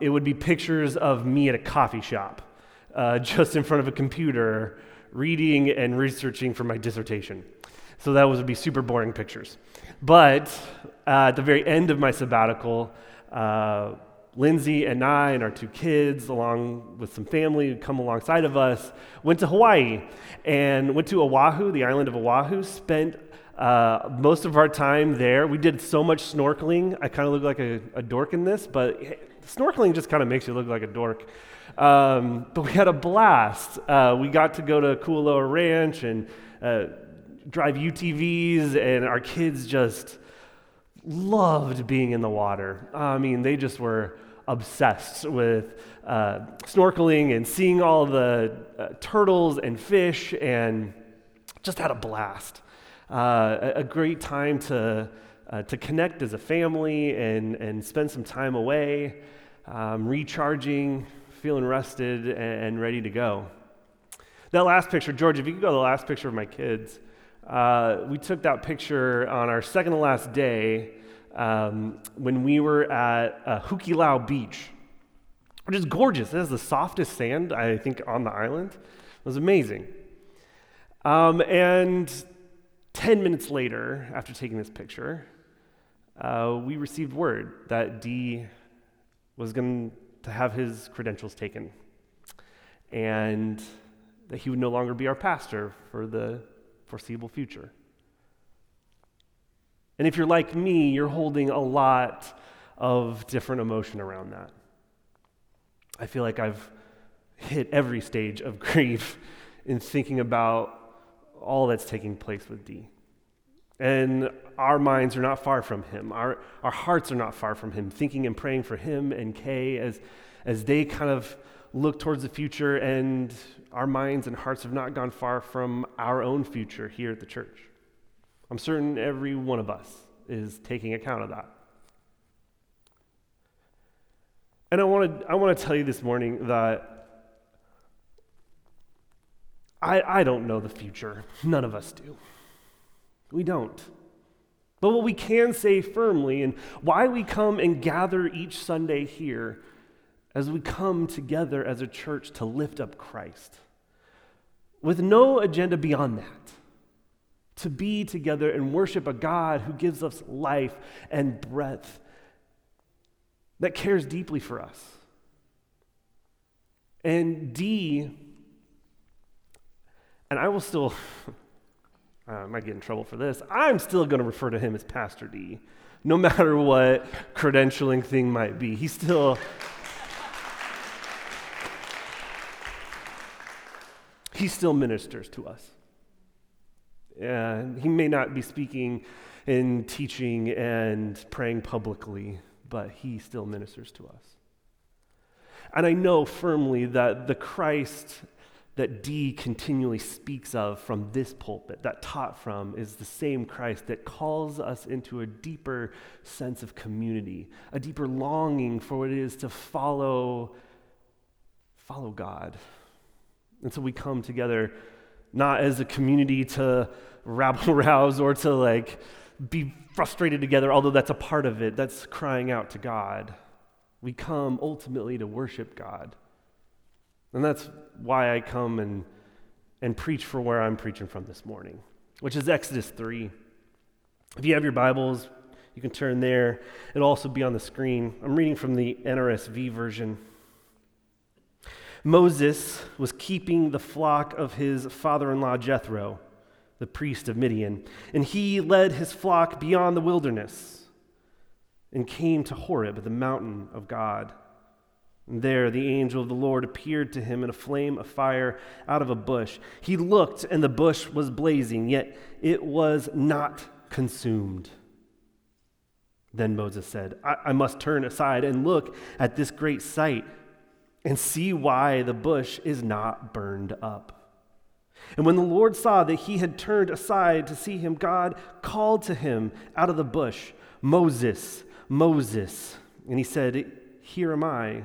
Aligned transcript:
it 0.00 0.08
would 0.08 0.24
be 0.24 0.34
pictures 0.34 0.96
of 0.96 1.26
me 1.26 1.48
at 1.48 1.54
a 1.54 1.58
coffee 1.58 2.00
shop, 2.00 2.42
uh, 2.94 3.18
just 3.20 3.56
in 3.56 3.62
front 3.62 3.80
of 3.80 3.88
a 3.88 3.92
computer, 3.92 4.78
reading 5.12 5.70
and 5.70 5.98
researching 5.98 6.54
for 6.54 6.64
my 6.64 6.76
dissertation. 6.76 7.44
So 7.98 8.14
that 8.14 8.24
would 8.24 8.46
be 8.46 8.54
super 8.54 8.82
boring 8.82 9.12
pictures. 9.12 9.58
But 10.00 10.48
uh, 11.06 11.28
at 11.28 11.36
the 11.36 11.42
very 11.42 11.66
end 11.66 11.90
of 11.90 11.98
my 11.98 12.10
sabbatical, 12.10 12.90
uh, 13.30 13.94
Lindsay 14.36 14.86
and 14.86 15.04
I 15.04 15.32
and 15.32 15.42
our 15.42 15.50
two 15.50 15.68
kids, 15.68 16.28
along 16.28 16.98
with 16.98 17.12
some 17.12 17.24
family 17.24 17.68
who 17.68 17.76
come 17.76 17.98
alongside 17.98 18.44
of 18.44 18.56
us, 18.56 18.92
went 19.22 19.40
to 19.40 19.46
Hawaii 19.46 20.02
and 20.44 20.94
went 20.94 21.08
to 21.08 21.22
Oahu, 21.22 21.72
the 21.72 21.84
island 21.84 22.08
of 22.08 22.16
Oahu, 22.16 22.62
spent 22.62 23.16
uh, 23.58 24.08
most 24.18 24.46
of 24.46 24.56
our 24.56 24.68
time 24.68 25.16
there. 25.16 25.46
We 25.46 25.58
did 25.58 25.80
so 25.80 26.02
much 26.02 26.22
snorkeling. 26.22 26.96
I 27.02 27.08
kind 27.08 27.26
of 27.26 27.34
look 27.34 27.42
like 27.42 27.58
a, 27.58 27.80
a, 27.94 28.02
dork 28.02 28.32
in 28.32 28.44
this, 28.44 28.66
but 28.66 29.02
snorkeling 29.46 29.94
just 29.94 30.08
kind 30.08 30.22
of 30.22 30.28
makes 30.28 30.46
you 30.46 30.54
look 30.54 30.66
like 30.66 30.82
a 30.82 30.86
dork. 30.86 31.28
Um, 31.78 32.46
but 32.52 32.62
we 32.62 32.72
had 32.72 32.88
a 32.88 32.92
blast. 32.92 33.78
Uh, 33.88 34.16
we 34.20 34.28
got 34.28 34.54
to 34.54 34.62
go 34.62 34.80
to 34.80 34.96
Kualoa 34.96 35.50
Ranch 35.50 36.02
and 36.02 36.28
uh, 36.60 36.86
drive 37.48 37.76
UTVs, 37.76 38.76
and 38.76 39.04
our 39.04 39.20
kids 39.20 39.66
just 39.66 40.18
loved 41.04 41.86
being 41.86 42.12
in 42.12 42.20
the 42.20 42.28
water. 42.28 42.88
I 42.92 43.18
mean, 43.18 43.42
they 43.42 43.56
just 43.56 43.80
were 43.80 44.18
obsessed 44.46 45.24
with 45.24 45.80
uh, 46.04 46.40
snorkeling 46.64 47.36
and 47.36 47.46
seeing 47.46 47.80
all 47.80 48.04
the 48.06 48.56
uh, 48.78 48.88
turtles 49.00 49.58
and 49.58 49.78
fish 49.78 50.34
and 50.40 50.92
just 51.62 51.78
had 51.78 51.90
a 51.90 51.94
blast. 51.94 52.62
Uh, 53.10 53.58
a, 53.60 53.72
a, 53.80 53.84
great 53.84 54.20
time 54.20 54.58
to, 54.58 55.08
uh, 55.50 55.62
to 55.62 55.76
connect 55.76 56.22
as 56.22 56.32
a 56.32 56.38
family 56.38 57.16
and, 57.16 57.56
and 57.56 57.84
spend 57.84 58.10
some 58.10 58.22
time 58.22 58.54
away, 58.54 59.16
um, 59.66 60.06
recharging, 60.06 61.06
feeling 61.42 61.64
rested, 61.64 62.28
and, 62.28 62.64
and, 62.64 62.80
ready 62.80 63.02
to 63.02 63.10
go. 63.10 63.46
That 64.52 64.64
last 64.64 64.90
picture, 64.90 65.12
George, 65.12 65.38
if 65.38 65.46
you 65.46 65.52
could 65.52 65.60
go 65.60 65.68
to 65.68 65.72
the 65.72 65.78
last 65.78 66.06
picture 66.06 66.28
of 66.28 66.34
my 66.34 66.46
kids. 66.46 66.98
Uh, 67.46 68.04
we 68.08 68.18
took 68.18 68.42
that 68.42 68.62
picture 68.62 69.28
on 69.28 69.48
our 69.48 69.62
second 69.62 69.92
to 69.92 69.98
last 69.98 70.32
day 70.32 70.90
um, 71.34 71.98
when 72.16 72.44
we 72.44 72.60
were 72.60 72.90
at 72.90 73.40
uh, 73.44 73.60
Hukilau 73.60 74.24
Beach, 74.24 74.70
which 75.64 75.76
is 75.76 75.84
gorgeous. 75.84 76.32
It 76.32 76.36
has 76.36 76.48
the 76.48 76.58
softest 76.58 77.16
sand, 77.16 77.52
I 77.52 77.76
think, 77.76 78.02
on 78.06 78.22
the 78.22 78.30
island. 78.30 78.72
It 78.72 79.24
was 79.24 79.36
amazing. 79.36 79.88
Um, 81.04 81.40
and 81.40 82.12
10 82.92 83.22
minutes 83.22 83.50
later, 83.50 84.08
after 84.14 84.32
taking 84.32 84.58
this 84.58 84.70
picture, 84.70 85.26
uh, 86.20 86.60
we 86.62 86.76
received 86.76 87.12
word 87.12 87.54
that 87.68 88.00
D 88.00 88.46
was 89.36 89.52
going 89.52 89.92
to 90.22 90.30
have 90.30 90.52
his 90.52 90.90
credentials 90.92 91.34
taken 91.34 91.72
and 92.92 93.62
that 94.28 94.38
he 94.38 94.50
would 94.50 94.58
no 94.58 94.68
longer 94.68 94.94
be 94.94 95.06
our 95.06 95.14
pastor 95.14 95.74
for 95.90 96.06
the 96.06 96.40
foreseeable 96.86 97.28
future. 97.28 97.72
And 99.98 100.06
if 100.06 100.16
you're 100.16 100.26
like 100.26 100.54
me, 100.54 100.90
you're 100.90 101.08
holding 101.08 101.50
a 101.50 101.58
lot 101.58 102.38
of 102.76 103.26
different 103.26 103.60
emotion 103.60 104.00
around 104.00 104.32
that. 104.32 104.50
I 105.98 106.06
feel 106.06 106.22
like 106.22 106.38
I've 106.38 106.70
hit 107.36 107.68
every 107.72 108.00
stage 108.00 108.40
of 108.40 108.58
grief 108.58 109.18
in 109.64 109.80
thinking 109.80 110.20
about 110.20 110.76
all 111.40 111.66
that's 111.66 111.84
taking 111.84 112.16
place 112.16 112.48
with 112.48 112.64
D. 112.64 112.88
And 113.80 114.30
our 114.58 114.78
minds 114.78 115.16
are 115.16 115.22
not 115.22 115.42
far 115.42 115.62
from 115.62 115.82
him. 115.84 116.12
Our, 116.12 116.38
our 116.62 116.70
hearts 116.70 117.10
are 117.10 117.16
not 117.16 117.34
far 117.34 117.54
from 117.56 117.72
him, 117.72 117.90
thinking 117.90 118.26
and 118.26 118.36
praying 118.36 118.62
for 118.62 118.76
him 118.76 119.10
and 119.10 119.34
Kay 119.34 119.78
as, 119.78 120.00
as 120.44 120.64
they 120.64 120.84
kind 120.84 121.10
of 121.10 121.34
look 121.72 121.98
towards 121.98 122.22
the 122.22 122.28
future, 122.28 122.76
and 122.76 123.32
our 123.72 123.86
minds 123.86 124.26
and 124.26 124.36
hearts 124.36 124.64
have 124.64 124.72
not 124.72 124.92
gone 124.92 125.10
far 125.10 125.40
from 125.40 125.86
our 125.98 126.22
own 126.22 126.44
future 126.44 126.88
here 126.88 127.10
at 127.10 127.20
the 127.20 127.26
church. 127.26 127.58
I'm 128.50 128.58
certain 128.58 128.98
every 128.98 129.34
one 129.34 129.58
of 129.58 129.70
us 129.70 129.88
is 130.28 130.58
taking 130.58 130.94
account 130.94 131.22
of 131.22 131.30
that. 131.30 131.48
And 134.72 134.80
I 134.80 134.84
want 134.84 135.20
to, 135.20 135.26
I 135.26 135.34
want 135.34 135.56
to 135.56 135.64
tell 135.64 135.74
you 135.74 135.84
this 135.84 136.02
morning 136.02 136.48
that 136.48 137.06
I, 139.80 140.02
I 140.02 140.24
don't 140.24 140.46
know 140.46 140.60
the 140.60 140.68
future. 140.68 141.24
None 141.42 141.64
of 141.64 141.74
us 141.74 141.92
do. 141.92 142.16
We 143.32 143.42
don't. 143.42 143.80
But 144.80 144.90
what 144.90 145.04
we 145.04 145.12
can 145.12 145.52
say 145.52 145.82
firmly, 145.82 146.42
and 146.42 146.54
why 146.80 147.06
we 147.06 147.22
come 147.22 147.58
and 147.58 147.82
gather 147.82 148.26
each 148.26 148.58
Sunday 148.58 149.04
here, 149.04 149.60
as 150.34 150.50
we 150.50 150.60
come 150.60 151.06
together 151.06 151.64
as 151.64 151.80
a 151.82 151.86
church 151.86 152.30
to 152.32 152.44
lift 152.44 152.80
up 152.80 152.96
Christ, 152.96 153.56
with 154.82 155.00
no 155.00 155.38
agenda 155.40 155.76
beyond 155.76 156.18
that, 156.18 156.52
to 157.56 157.68
be 157.68 158.04
together 158.04 158.50
and 158.50 158.72
worship 158.72 159.06
a 159.06 159.12
God 159.12 159.60
who 159.60 159.74
gives 159.74 160.02
us 160.02 160.22
life 160.26 160.74
and 161.10 161.40
breath, 161.40 162.00
that 163.58 163.74
cares 163.74 164.06
deeply 164.06 164.40
for 164.40 164.62
us. 164.62 164.82
And 167.04 167.52
D, 167.52 168.16
and 170.30 170.38
I 170.38 170.48
will 170.48 170.60
still, 170.60 170.94
Uh, 172.30 172.44
I 172.44 172.46
might 172.46 172.64
get 172.64 172.74
in 172.74 172.80
trouble 172.80 173.02
for 173.02 173.16
this, 173.16 173.42
I'm 173.50 173.80
still 173.80 174.06
going 174.06 174.18
to 174.18 174.24
refer 174.24 174.50
to 174.50 174.58
him 174.58 174.76
as 174.76 174.84
Pastor 174.84 175.26
D, 175.26 175.58
no 176.04 176.16
matter 176.16 176.56
what 176.56 177.06
credentialing 177.34 178.04
thing 178.04 178.30
might 178.30 178.58
be. 178.58 178.76
He's 178.76 178.92
still. 178.92 179.36
he 184.34 184.46
still 184.48 184.72
ministers 184.72 185.28
to 185.30 185.46
us. 185.48 185.70
And 187.20 187.78
he 187.78 187.88
may 187.88 188.08
not 188.08 188.32
be 188.32 188.42
speaking 188.42 189.04
and 189.46 189.86
teaching 189.88 190.50
and 190.50 191.22
praying 191.30 191.62
publicly, 191.62 192.38
but 192.68 192.90
he 192.90 193.18
still 193.18 193.44
ministers 193.44 193.90
to 193.92 194.06
us. 194.06 194.22
And 195.74 195.84
I 195.84 195.92
know 195.92 196.24
firmly 196.24 196.86
that 196.86 197.26
the 197.26 197.34
Christ 197.34 198.22
that 198.76 199.02
D 199.02 199.32
continually 199.32 199.98
speaks 199.98 200.54
of 200.54 200.80
from 200.80 201.10
this 201.12 201.34
pulpit, 201.34 201.82
that 201.82 202.02
taught 202.02 202.38
from, 202.38 202.74
is 202.78 202.94
the 202.94 203.04
same 203.04 203.44
Christ 203.44 203.88
that 203.88 204.04
calls 204.04 204.60
us 204.60 204.86
into 204.86 205.20
a 205.20 205.26
deeper 205.26 205.92
sense 206.22 206.62
of 206.62 206.74
community, 206.74 207.48
a 207.72 207.80
deeper 207.80 208.06
longing 208.06 208.80
for 208.80 208.96
what 208.96 209.10
it 209.10 209.18
is 209.18 209.36
to 209.36 209.48
follow, 209.48 210.54
follow 211.76 212.10
God. 212.10 212.56
And 213.62 213.72
so 213.72 213.80
we 213.80 213.92
come 213.92 214.22
together 214.22 214.72
not 215.32 215.60
as 215.60 215.80
a 215.80 215.84
community 215.84 216.44
to 216.44 216.88
rabble 217.24 217.74
rouse 217.74 218.20
or 218.20 218.34
to 218.34 218.54
like 218.54 219.00
be 219.48 219.74
frustrated 219.94 220.40
together, 220.40 220.72
although 220.72 220.90
that's 220.90 221.10
a 221.10 221.14
part 221.14 221.46
of 221.46 221.62
it. 221.62 221.76
That's 221.76 222.06
crying 222.06 222.50
out 222.50 222.70
to 222.70 222.78
God. 222.78 223.34
We 224.00 224.12
come 224.12 224.58
ultimately 224.62 225.18
to 225.18 225.26
worship 225.26 225.74
God. 225.74 226.16
And 227.32 227.44
that's 227.44 227.68
why 228.02 228.34
I 228.34 228.40
come 228.40 228.78
and, 228.78 229.04
and 229.80 229.96
preach 229.96 230.24
for 230.24 230.40
where 230.40 230.60
I'm 230.60 230.76
preaching 230.76 231.06
from 231.06 231.24
this 231.26 231.46
morning, 231.46 231.80
which 232.20 232.36
is 232.36 232.48
Exodus 232.48 232.90
3. 232.90 233.30
If 234.36 234.44
you 234.44 234.54
have 234.54 234.62
your 234.62 234.72
Bibles, 234.72 235.28
you 235.74 235.82
can 235.82 235.90
turn 235.90 236.20
there. 236.20 236.60
It'll 236.94 237.08
also 237.08 237.28
be 237.28 237.42
on 237.42 237.52
the 237.52 237.60
screen. 237.60 238.14
I'm 238.22 238.36
reading 238.36 238.56
from 238.56 238.74
the 238.74 238.98
NRSV 239.04 239.70
version. 239.72 240.18
Moses 242.02 242.82
was 242.98 243.12
keeping 243.12 243.70
the 243.70 243.78
flock 243.78 244.36
of 244.38 244.54
his 244.54 244.86
father 244.86 245.30
in 245.30 245.40
law 245.40 245.56
Jethro, 245.56 246.18
the 246.78 246.86
priest 246.86 247.28
of 247.28 247.36
Midian, 247.36 247.84
and 248.14 248.24
he 248.24 248.60
led 248.60 248.92
his 248.92 249.12
flock 249.12 249.60
beyond 249.60 249.96
the 249.96 250.00
wilderness 250.00 250.86
and 251.92 252.06
came 252.06 252.42
to 252.44 252.54
Horeb, 252.54 253.02
the 253.02 253.10
mountain 253.10 253.68
of 253.74 253.86
God. 253.86 254.32
There 255.30 255.70
the 255.70 255.88
angel 255.88 256.22
of 256.22 256.28
the 256.28 256.34
Lord 256.34 256.64
appeared 256.64 257.12
to 257.12 257.20
him 257.20 257.44
in 257.44 257.50
a 257.50 257.54
flame 257.54 257.98
of 257.98 258.06
fire 258.06 258.58
out 258.88 259.00
of 259.00 259.10
a 259.10 259.14
bush. 259.14 259.58
He 259.80 259.96
looked, 259.96 260.44
and 260.44 260.62
the 260.62 260.68
bush 260.68 261.08
was 261.08 261.30
blazing, 261.30 261.88
yet 261.88 262.16
it 262.42 262.64
was 262.64 263.08
not 263.14 263.64
consumed. 263.90 264.70
Then 266.34 266.56
Moses 266.56 266.86
said, 266.86 267.14
I, 267.24 267.36
I 267.46 267.52
must 267.52 267.80
turn 267.80 268.04
aside 268.04 268.44
and 268.44 268.66
look 268.66 268.96
at 269.18 269.36
this 269.36 269.50
great 269.50 269.82
sight 269.82 270.24
and 271.04 271.18
see 271.18 271.52
why 271.52 272.02
the 272.02 272.14
bush 272.14 272.58
is 272.64 272.82
not 272.82 273.32
burned 273.32 273.76
up. 273.82 274.16
And 275.16 275.24
when 275.24 275.36
the 275.36 275.42
Lord 275.42 275.76
saw 275.76 276.04
that 276.04 276.20
he 276.20 276.38
had 276.38 276.58
turned 276.58 276.90
aside 276.90 277.46
to 277.46 277.56
see 277.56 277.78
him, 277.78 277.94
God 277.94 278.34
called 278.62 279.02
to 279.04 279.14
him 279.14 279.50
out 279.76 279.90
of 279.90 279.96
the 279.96 280.04
bush, 280.04 280.52
Moses, 280.82 281.64
Moses. 281.88 282.76
And 283.08 283.18
he 283.18 283.24
said, 283.24 283.72
Here 284.02 284.32
am 284.32 284.44
I. 284.44 284.84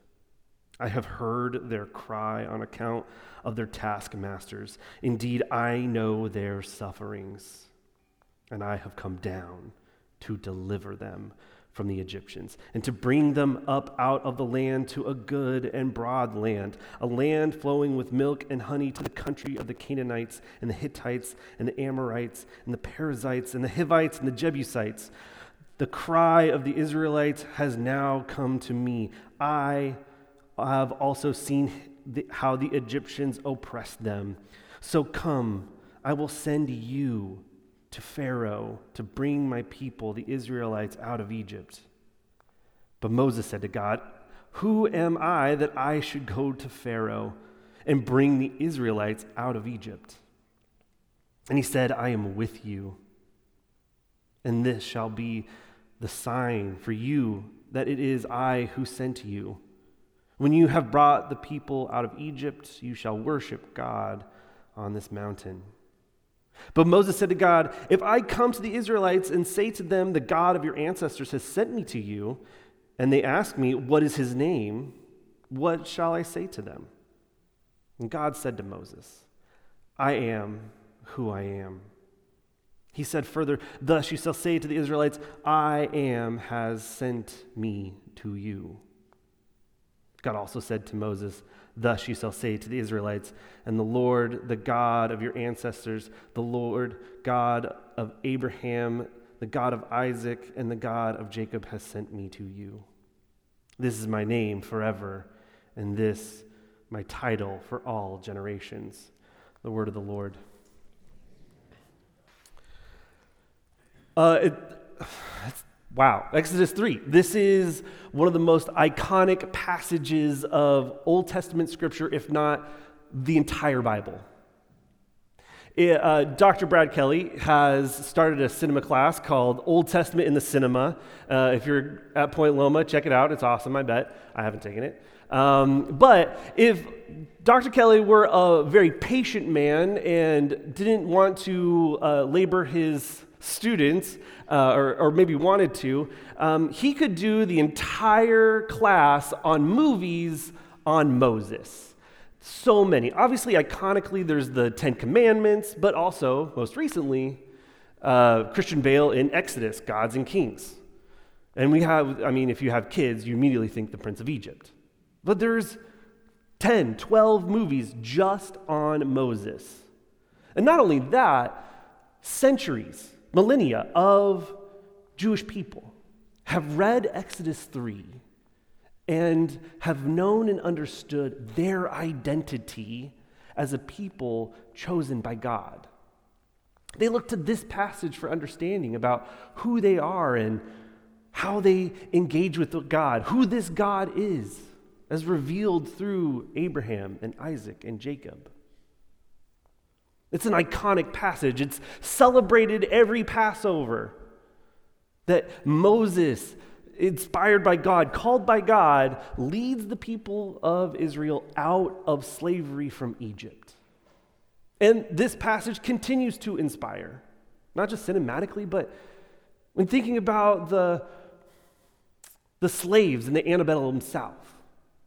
I 0.79 0.87
have 0.87 1.05
heard 1.05 1.69
their 1.69 1.85
cry 1.85 2.45
on 2.45 2.61
account 2.61 3.05
of 3.43 3.55
their 3.55 3.67
taskmasters. 3.67 4.77
Indeed, 5.01 5.43
I 5.51 5.77
know 5.77 6.27
their 6.27 6.61
sufferings, 6.61 7.67
and 8.49 8.63
I 8.63 8.77
have 8.77 8.95
come 8.95 9.17
down 9.17 9.73
to 10.21 10.37
deliver 10.37 10.95
them 10.95 11.33
from 11.71 11.87
the 11.87 12.01
Egyptians, 12.01 12.57
and 12.73 12.83
to 12.83 12.91
bring 12.91 13.33
them 13.33 13.63
up 13.65 13.95
out 13.97 14.21
of 14.23 14.35
the 14.35 14.43
land 14.43 14.89
to 14.89 15.05
a 15.05 15.13
good 15.13 15.65
and 15.65 15.93
broad 15.93 16.35
land, 16.35 16.75
a 16.99 17.05
land 17.05 17.55
flowing 17.55 17.95
with 17.95 18.11
milk 18.11 18.45
and 18.49 18.63
honey 18.63 18.91
to 18.91 19.01
the 19.01 19.09
country 19.09 19.55
of 19.55 19.67
the 19.67 19.73
Canaanites 19.73 20.41
and 20.59 20.69
the 20.69 20.73
Hittites 20.73 21.33
and 21.57 21.69
the 21.69 21.79
Amorites 21.79 22.45
and 22.65 22.73
the 22.73 22.77
Perizzites 22.77 23.55
and 23.55 23.63
the 23.63 23.69
Hivites 23.69 24.19
and 24.19 24.27
the 24.27 24.33
Jebusites. 24.33 25.11
The 25.77 25.87
cry 25.87 26.43
of 26.43 26.65
the 26.65 26.75
Israelites 26.75 27.45
has 27.55 27.77
now 27.77 28.25
come 28.27 28.59
to 28.59 28.73
me. 28.73 29.09
I 29.39 29.95
have 30.57 30.91
also 30.93 31.31
seen 31.31 31.71
the, 32.05 32.25
how 32.29 32.55
the 32.55 32.67
Egyptians 32.67 33.39
oppressed 33.45 34.03
them. 34.03 34.37
So 34.79 35.03
come, 35.03 35.69
I 36.03 36.13
will 36.13 36.27
send 36.27 36.69
you 36.69 37.43
to 37.91 38.01
Pharaoh 38.01 38.79
to 38.93 39.03
bring 39.03 39.47
my 39.47 39.63
people, 39.63 40.13
the 40.13 40.25
Israelites, 40.27 40.97
out 41.01 41.19
of 41.19 41.31
Egypt. 41.31 41.81
But 42.99 43.11
Moses 43.11 43.45
said 43.45 43.61
to 43.61 43.67
God, 43.67 44.01
Who 44.53 44.87
am 44.87 45.17
I 45.19 45.55
that 45.55 45.77
I 45.77 45.99
should 45.99 46.25
go 46.25 46.51
to 46.53 46.69
Pharaoh 46.69 47.33
and 47.85 48.05
bring 48.05 48.39
the 48.39 48.51
Israelites 48.59 49.25
out 49.35 49.55
of 49.55 49.67
Egypt? 49.67 50.15
And 51.49 51.57
he 51.57 51.63
said, 51.63 51.91
I 51.91 52.09
am 52.09 52.35
with 52.35 52.65
you. 52.65 52.95
And 54.43 54.65
this 54.65 54.83
shall 54.83 55.09
be 55.09 55.47
the 55.99 56.07
sign 56.07 56.77
for 56.77 56.91
you 56.91 57.45
that 57.71 57.87
it 57.87 57.99
is 57.99 58.25
I 58.25 58.69
who 58.75 58.85
sent 58.85 59.25
you. 59.25 59.57
When 60.41 60.53
you 60.53 60.69
have 60.69 60.89
brought 60.89 61.29
the 61.29 61.35
people 61.35 61.87
out 61.93 62.03
of 62.03 62.17
Egypt, 62.17 62.81
you 62.81 62.95
shall 62.95 63.15
worship 63.15 63.75
God 63.75 64.23
on 64.75 64.93
this 64.93 65.11
mountain. 65.11 65.61
But 66.73 66.87
Moses 66.87 67.15
said 67.15 67.29
to 67.29 67.35
God, 67.35 67.75
If 67.91 68.01
I 68.01 68.21
come 68.21 68.51
to 68.53 68.61
the 68.61 68.73
Israelites 68.73 69.29
and 69.29 69.45
say 69.45 69.69
to 69.69 69.83
them, 69.83 70.13
The 70.13 70.19
God 70.19 70.55
of 70.55 70.63
your 70.63 70.75
ancestors 70.75 71.29
has 71.29 71.43
sent 71.43 71.71
me 71.71 71.83
to 71.83 71.99
you, 71.99 72.39
and 72.97 73.13
they 73.13 73.21
ask 73.21 73.55
me, 73.55 73.75
What 73.75 74.01
is 74.01 74.15
his 74.15 74.33
name? 74.33 74.93
What 75.49 75.85
shall 75.85 76.15
I 76.15 76.23
say 76.23 76.47
to 76.47 76.63
them? 76.63 76.87
And 77.99 78.09
God 78.09 78.35
said 78.35 78.57
to 78.57 78.63
Moses, 78.63 79.25
I 79.95 80.13
am 80.13 80.71
who 81.03 81.29
I 81.29 81.43
am. 81.43 81.81
He 82.91 83.03
said 83.03 83.27
further, 83.27 83.59
Thus 83.79 84.09
you 84.09 84.17
shall 84.17 84.33
say 84.33 84.57
to 84.57 84.67
the 84.67 84.77
Israelites, 84.77 85.19
I 85.45 85.87
am 85.93 86.39
has 86.39 86.83
sent 86.83 87.45
me 87.55 87.93
to 88.15 88.33
you. 88.33 88.79
God 90.21 90.35
also 90.35 90.59
said 90.59 90.85
to 90.87 90.95
Moses, 90.95 91.41
Thus 91.75 92.07
you 92.07 92.15
shall 92.15 92.31
say 92.31 92.57
to 92.57 92.69
the 92.69 92.79
Israelites, 92.79 93.33
And 93.65 93.79
the 93.79 93.83
Lord, 93.83 94.47
the 94.47 94.55
God 94.55 95.11
of 95.11 95.21
your 95.21 95.37
ancestors, 95.37 96.09
the 96.33 96.41
Lord 96.41 96.97
God 97.23 97.73
of 97.97 98.13
Abraham, 98.23 99.07
the 99.39 99.45
God 99.47 99.73
of 99.73 99.83
Isaac, 99.91 100.51
and 100.55 100.69
the 100.69 100.75
God 100.75 101.15
of 101.15 101.29
Jacob 101.29 101.65
has 101.67 101.81
sent 101.81 102.13
me 102.13 102.27
to 102.29 102.43
you. 102.43 102.83
This 103.79 103.99
is 103.99 104.07
my 104.07 104.23
name 104.23 104.61
forever, 104.61 105.25
and 105.75 105.97
this 105.97 106.43
my 106.89 107.03
title 107.03 107.61
for 107.67 107.79
all 107.79 108.19
generations. 108.19 109.11
The 109.63 109.71
word 109.71 109.87
of 109.87 109.93
the 109.93 110.01
Lord. 110.01 110.37
Uh, 114.15 114.39
it, 114.41 114.53
Wow, 115.93 116.29
Exodus 116.31 116.71
3. 116.71 117.01
This 117.05 117.35
is 117.35 117.83
one 118.13 118.25
of 118.25 118.33
the 118.33 118.39
most 118.39 118.69
iconic 118.69 119.51
passages 119.51 120.45
of 120.45 120.97
Old 121.05 121.27
Testament 121.27 121.69
scripture, 121.69 122.07
if 122.13 122.31
not 122.31 122.71
the 123.13 123.35
entire 123.35 123.81
Bible. 123.81 124.17
It, 125.75 126.01
uh, 126.01 126.23
Dr. 126.23 126.65
Brad 126.65 126.93
Kelly 126.93 127.37
has 127.39 127.93
started 127.93 128.39
a 128.39 128.47
cinema 128.47 128.79
class 128.79 129.19
called 129.19 129.63
Old 129.65 129.89
Testament 129.89 130.29
in 130.29 130.33
the 130.33 130.39
Cinema. 130.39 130.97
Uh, 131.29 131.51
if 131.55 131.65
you're 131.65 132.03
at 132.15 132.31
Point 132.31 132.55
Loma, 132.55 132.85
check 132.85 133.05
it 133.05 133.11
out. 133.11 133.33
It's 133.33 133.43
awesome, 133.43 133.75
I 133.75 133.83
bet. 133.83 134.15
I 134.33 134.43
haven't 134.43 134.61
taken 134.61 134.83
it. 134.83 135.01
Um, 135.29 135.97
but 135.97 136.39
if 136.55 136.85
Dr. 137.43 137.69
Kelly 137.69 137.99
were 137.99 138.29
a 138.31 138.63
very 138.63 138.91
patient 138.91 139.49
man 139.49 139.97
and 139.97 140.73
didn't 140.73 141.05
want 141.05 141.37
to 141.39 141.99
uh, 142.01 142.23
labor 142.23 142.63
his 142.63 143.25
students, 143.41 144.17
uh, 144.49 144.73
or, 144.73 144.95
or, 144.95 145.11
maybe 145.11 145.35
wanted 145.35 145.73
to, 145.73 146.09
um, 146.37 146.69
he 146.69 146.93
could 146.93 147.15
do 147.15 147.45
the 147.45 147.59
entire 147.59 148.63
class 148.63 149.33
on 149.43 149.63
movies 149.63 150.51
on 150.85 151.19
Moses. 151.19 151.93
So 152.39 152.83
many. 152.83 153.11
Obviously, 153.11 153.53
iconically, 153.53 154.25
there's 154.25 154.49
the 154.49 154.69
Ten 154.69 154.93
Commandments, 154.95 155.75
but 155.75 155.93
also, 155.93 156.51
most 156.55 156.75
recently, 156.75 157.39
uh, 158.01 158.45
Christian 158.45 158.81
Bale 158.81 159.11
in 159.11 159.33
Exodus, 159.33 159.79
Gods 159.79 160.15
and 160.15 160.25
Kings. 160.25 160.75
And 161.55 161.71
we 161.71 161.81
have, 161.81 162.23
I 162.23 162.31
mean, 162.31 162.49
if 162.49 162.61
you 162.61 162.71
have 162.71 162.89
kids, 162.89 163.27
you 163.27 163.35
immediately 163.35 163.67
think 163.67 163.91
the 163.91 163.97
Prince 163.97 164.21
of 164.21 164.29
Egypt. 164.29 164.71
But 165.23 165.39
there's 165.39 165.77
10, 166.59 166.95
12 166.97 167.47
movies 167.49 167.93
just 168.01 168.57
on 168.67 169.13
Moses. 169.13 169.83
And 170.55 170.65
not 170.65 170.79
only 170.79 170.99
that, 170.99 171.65
centuries 172.21 173.11
millennia 173.33 173.87
of 173.95 174.53
Jewish 175.17 175.45
people 175.45 175.93
have 176.45 176.77
read 176.77 177.09
Exodus 177.13 177.63
3 177.63 178.05
and 179.07 179.59
have 179.79 180.05
known 180.05 180.49
and 180.49 180.59
understood 180.61 181.55
their 181.55 181.91
identity 181.91 183.13
as 183.55 183.73
a 183.73 183.77
people 183.77 184.53
chosen 184.73 185.21
by 185.21 185.35
God. 185.35 185.87
They 186.97 187.09
look 187.09 187.29
to 187.29 187.35
this 187.35 187.65
passage 187.67 188.17
for 188.17 188.31
understanding 188.31 188.95
about 188.95 189.27
who 189.55 189.79
they 189.81 189.97
are 189.97 190.35
and 190.35 190.61
how 191.31 191.61
they 191.61 191.93
engage 192.11 192.57
with 192.57 192.89
God, 192.89 193.23
who 193.23 193.45
this 193.45 193.69
God 193.69 194.17
is, 194.17 194.59
as 195.09 195.25
revealed 195.25 195.87
through 195.87 196.49
Abraham 196.55 197.17
and 197.21 197.33
Isaac 197.39 197.83
and 197.85 197.99
Jacob. 197.99 198.49
It's 200.31 200.45
an 200.45 200.53
iconic 200.53 201.13
passage. 201.13 201.61
It's 201.61 201.81
celebrated 201.99 202.85
every 202.85 203.23
Passover. 203.23 204.13
That 205.25 205.65
Moses, 205.65 206.55
inspired 206.97 207.63
by 207.63 207.75
God, 207.75 208.13
called 208.13 208.45
by 208.45 208.61
God, 208.61 209.21
leads 209.37 209.87
the 209.87 209.95
people 209.95 210.59
of 210.63 210.95
Israel 210.95 211.43
out 211.55 212.01
of 212.07 212.25
slavery 212.25 212.89
from 212.89 213.15
Egypt. 213.19 213.73
And 214.79 215.05
this 215.11 215.35
passage 215.35 215.83
continues 215.83 216.37
to 216.39 216.57
inspire, 216.57 217.21
not 217.75 217.89
just 217.89 218.07
cinematically, 218.07 218.67
but 218.67 218.91
when 219.73 219.85
thinking 219.85 220.17
about 220.17 220.69
the, 220.69 221.03
the 222.59 222.69
slaves 222.69 223.27
in 223.27 223.33
the 223.33 223.47
antebellum 223.47 224.01
South. 224.01 224.55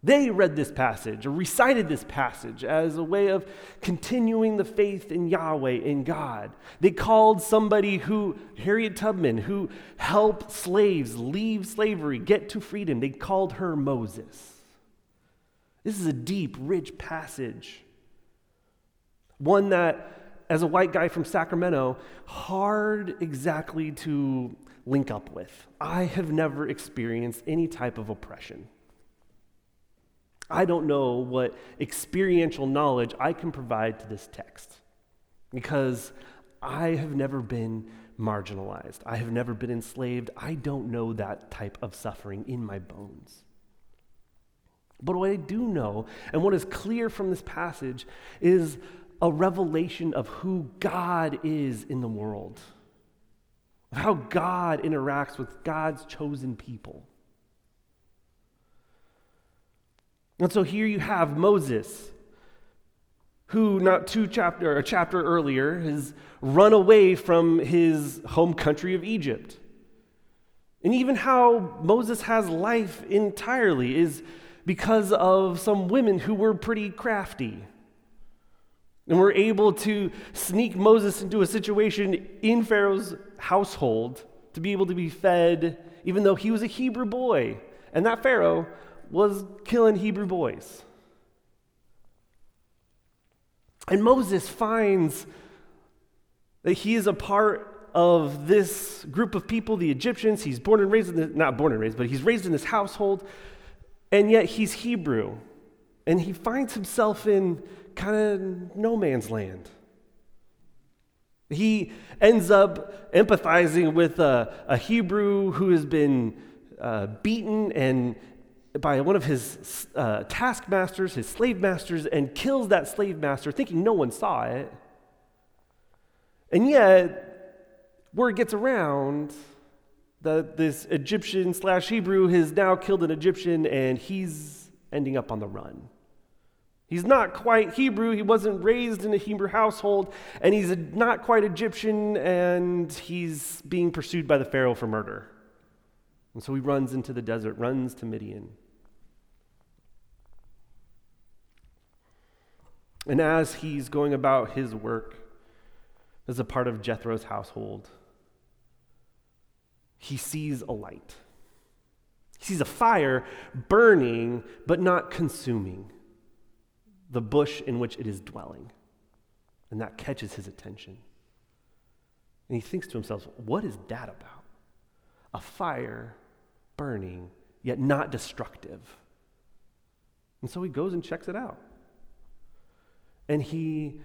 They 0.04 0.28
read 0.28 0.54
this 0.54 0.70
passage 0.70 1.24
or 1.24 1.30
recited 1.30 1.88
this 1.88 2.04
passage 2.04 2.62
as 2.62 2.98
a 2.98 3.02
way 3.02 3.28
of 3.28 3.46
continuing 3.80 4.58
the 4.58 4.64
faith 4.64 5.10
in 5.10 5.28
Yahweh, 5.28 5.70
in 5.70 6.04
God. 6.04 6.52
They 6.80 6.90
called 6.90 7.40
somebody 7.40 7.96
who, 7.96 8.36
Harriet 8.58 8.96
Tubman, 8.96 9.38
who 9.38 9.70
helped 9.96 10.52
slaves 10.52 11.16
leave 11.16 11.66
slavery, 11.66 12.18
get 12.18 12.50
to 12.50 12.60
freedom, 12.60 13.00
they 13.00 13.08
called 13.08 13.54
her 13.54 13.74
Moses. 13.76 14.52
This 15.84 15.98
is 15.98 16.06
a 16.06 16.12
deep, 16.12 16.58
rich 16.60 16.98
passage. 16.98 17.82
One 19.38 19.70
that, 19.70 20.42
as 20.50 20.60
a 20.60 20.66
white 20.66 20.92
guy 20.92 21.08
from 21.08 21.24
Sacramento, 21.24 21.96
hard 22.26 23.16
exactly 23.22 23.90
to 23.92 24.54
link 24.84 25.10
up 25.10 25.30
with. 25.30 25.66
I 25.80 26.04
have 26.04 26.30
never 26.30 26.68
experienced 26.68 27.42
any 27.46 27.68
type 27.68 27.96
of 27.96 28.10
oppression. 28.10 28.68
I 30.50 30.64
don't 30.64 30.86
know 30.86 31.14
what 31.14 31.56
experiential 31.80 32.66
knowledge 32.66 33.14
I 33.18 33.32
can 33.32 33.50
provide 33.50 33.98
to 34.00 34.06
this 34.06 34.28
text 34.30 34.72
because 35.52 36.12
I 36.62 36.90
have 36.90 37.14
never 37.14 37.40
been 37.40 37.90
marginalized. 38.18 39.00
I 39.06 39.16
have 39.16 39.32
never 39.32 39.54
been 39.54 39.70
enslaved. 39.70 40.30
I 40.36 40.54
don't 40.54 40.90
know 40.90 41.12
that 41.14 41.50
type 41.50 41.78
of 41.82 41.94
suffering 41.94 42.44
in 42.46 42.64
my 42.64 42.78
bones. 42.78 43.44
But 45.02 45.16
what 45.16 45.30
I 45.30 45.36
do 45.36 45.68
know, 45.68 46.06
and 46.32 46.42
what 46.42 46.54
is 46.54 46.64
clear 46.64 47.08
from 47.10 47.30
this 47.30 47.42
passage, 47.42 48.06
is 48.40 48.78
a 49.20 49.30
revelation 49.30 50.14
of 50.14 50.28
who 50.28 50.70
God 50.80 51.40
is 51.42 51.84
in 51.84 52.00
the 52.00 52.08
world, 52.08 52.60
of 53.92 53.98
how 53.98 54.14
God 54.14 54.82
interacts 54.82 55.38
with 55.38 55.62
God's 55.64 56.04
chosen 56.04 56.56
people. 56.56 57.06
And 60.44 60.52
so 60.52 60.62
here 60.62 60.84
you 60.84 61.00
have 61.00 61.38
Moses, 61.38 62.10
who 63.46 63.80
not 63.80 64.06
two 64.06 64.26
chapter 64.26 64.76
a 64.76 64.82
chapter 64.82 65.22
earlier 65.22 65.80
has 65.80 66.12
run 66.42 66.74
away 66.74 67.14
from 67.14 67.60
his 67.60 68.20
home 68.26 68.52
country 68.52 68.94
of 68.94 69.02
Egypt. 69.02 69.58
And 70.82 70.94
even 70.94 71.16
how 71.16 71.78
Moses 71.82 72.20
has 72.20 72.46
life 72.46 73.02
entirely 73.06 73.96
is 73.96 74.22
because 74.66 75.14
of 75.14 75.60
some 75.60 75.88
women 75.88 76.18
who 76.18 76.34
were 76.34 76.52
pretty 76.52 76.90
crafty. 76.90 77.64
And 79.08 79.18
were 79.18 79.32
able 79.32 79.72
to 79.72 80.10
sneak 80.34 80.76
Moses 80.76 81.22
into 81.22 81.40
a 81.40 81.46
situation 81.46 82.28
in 82.42 82.64
Pharaoh's 82.64 83.14
household 83.38 84.22
to 84.52 84.60
be 84.60 84.72
able 84.72 84.84
to 84.88 84.94
be 84.94 85.08
fed, 85.08 85.78
even 86.04 86.22
though 86.22 86.34
he 86.34 86.50
was 86.50 86.62
a 86.62 86.66
Hebrew 86.66 87.06
boy. 87.06 87.56
And 87.94 88.04
that 88.04 88.22
Pharaoh 88.22 88.66
was 89.14 89.44
killing 89.64 89.94
Hebrew 89.94 90.26
boys. 90.26 90.82
And 93.86 94.02
Moses 94.02 94.48
finds 94.48 95.24
that 96.64 96.72
he 96.72 96.96
is 96.96 97.06
a 97.06 97.12
part 97.12 97.90
of 97.94 98.48
this 98.48 99.04
group 99.04 99.36
of 99.36 99.46
people, 99.46 99.76
the 99.76 99.88
Egyptians. 99.88 100.42
He's 100.42 100.58
born 100.58 100.80
and 100.80 100.90
raised 100.90 101.16
in 101.16 101.38
not 101.38 101.56
born 101.56 101.70
and 101.70 101.80
raised, 101.80 101.96
but 101.96 102.08
he's 102.08 102.22
raised 102.22 102.44
in 102.44 102.50
this 102.50 102.64
household, 102.64 103.24
and 104.10 104.32
yet 104.32 104.46
he's 104.46 104.72
Hebrew. 104.72 105.36
And 106.08 106.20
he 106.20 106.32
finds 106.32 106.74
himself 106.74 107.28
in 107.28 107.62
kind 107.94 108.16
of 108.16 108.76
no 108.76 108.96
man's 108.96 109.30
land. 109.30 109.70
He 111.50 111.92
ends 112.20 112.50
up 112.50 113.12
empathizing 113.14 113.94
with 113.94 114.18
a, 114.18 114.52
a 114.66 114.76
Hebrew 114.76 115.52
who 115.52 115.70
has 115.70 115.86
been 115.86 116.36
uh, 116.80 117.06
beaten 117.22 117.70
and 117.70 118.16
by 118.80 119.00
one 119.00 119.14
of 119.14 119.24
his 119.24 119.86
uh, 119.94 120.24
taskmasters, 120.24 121.14
his 121.14 121.28
slave 121.28 121.60
masters, 121.60 122.06
and 122.06 122.34
kills 122.34 122.68
that 122.68 122.88
slave 122.88 123.18
master, 123.18 123.52
thinking 123.52 123.84
no 123.84 123.92
one 123.92 124.10
saw 124.10 124.42
it. 124.44 124.72
And 126.50 126.68
yet, 126.68 128.08
word 128.12 128.36
gets 128.36 128.52
around 128.52 129.32
that 130.22 130.56
this 130.56 130.86
Egyptian 130.86 131.54
slash 131.54 131.88
Hebrew 131.88 132.28
has 132.28 132.52
now 132.52 132.74
killed 132.74 133.04
an 133.04 133.10
Egyptian, 133.10 133.66
and 133.66 133.96
he's 133.96 134.70
ending 134.92 135.16
up 135.16 135.30
on 135.30 135.38
the 135.38 135.46
run. 135.46 135.88
He's 136.86 137.04
not 137.04 137.32
quite 137.34 137.74
Hebrew. 137.74 138.10
He 138.12 138.22
wasn't 138.22 138.62
raised 138.62 139.04
in 139.04 139.14
a 139.14 139.16
Hebrew 139.16 139.48
household, 139.48 140.12
and 140.40 140.52
he's 140.54 140.76
not 140.92 141.22
quite 141.22 141.44
Egyptian, 141.44 142.16
and 142.16 142.92
he's 142.92 143.62
being 143.62 143.90
pursued 143.90 144.26
by 144.26 144.38
the 144.38 144.44
Pharaoh 144.44 144.74
for 144.74 144.86
murder. 144.86 145.28
And 146.34 146.42
so 146.42 146.54
he 146.54 146.60
runs 146.60 146.92
into 146.92 147.12
the 147.12 147.22
desert, 147.22 147.56
runs 147.58 147.94
to 147.96 148.06
Midian. 148.06 148.50
And 153.06 153.20
as 153.20 153.54
he's 153.56 153.88
going 153.88 154.14
about 154.14 154.52
his 154.52 154.74
work 154.74 155.16
as 156.26 156.38
a 156.38 156.44
part 156.44 156.66
of 156.66 156.80
Jethro's 156.80 157.24
household, 157.24 157.90
he 159.98 160.16
sees 160.16 160.62
a 160.62 160.72
light. 160.72 161.16
He 162.38 162.46
sees 162.46 162.60
a 162.60 162.66
fire 162.66 163.24
burning 163.68 164.42
but 164.66 164.80
not 164.80 165.10
consuming 165.10 165.90
the 167.10 167.20
bush 167.20 167.60
in 167.62 167.78
which 167.78 167.98
it 167.98 168.06
is 168.06 168.20
dwelling. 168.20 168.72
And 169.70 169.80
that 169.80 169.98
catches 169.98 170.34
his 170.34 170.46
attention. 170.46 170.98
And 172.48 172.56
he 172.56 172.60
thinks 172.60 172.86
to 172.88 172.94
himself, 172.94 173.28
what 173.36 173.64
is 173.64 173.78
that 173.88 174.08
about? 174.08 174.44
A 175.32 175.40
fire 175.40 176.14
burning, 176.76 177.30
yet 177.62 177.78
not 177.78 178.10
destructive. 178.10 178.80
And 180.40 180.50
so 180.50 180.62
he 180.62 180.68
goes 180.68 180.92
and 180.92 181.02
checks 181.02 181.28
it 181.28 181.36
out 181.36 181.58
and 183.28 183.42
he 183.42 184.00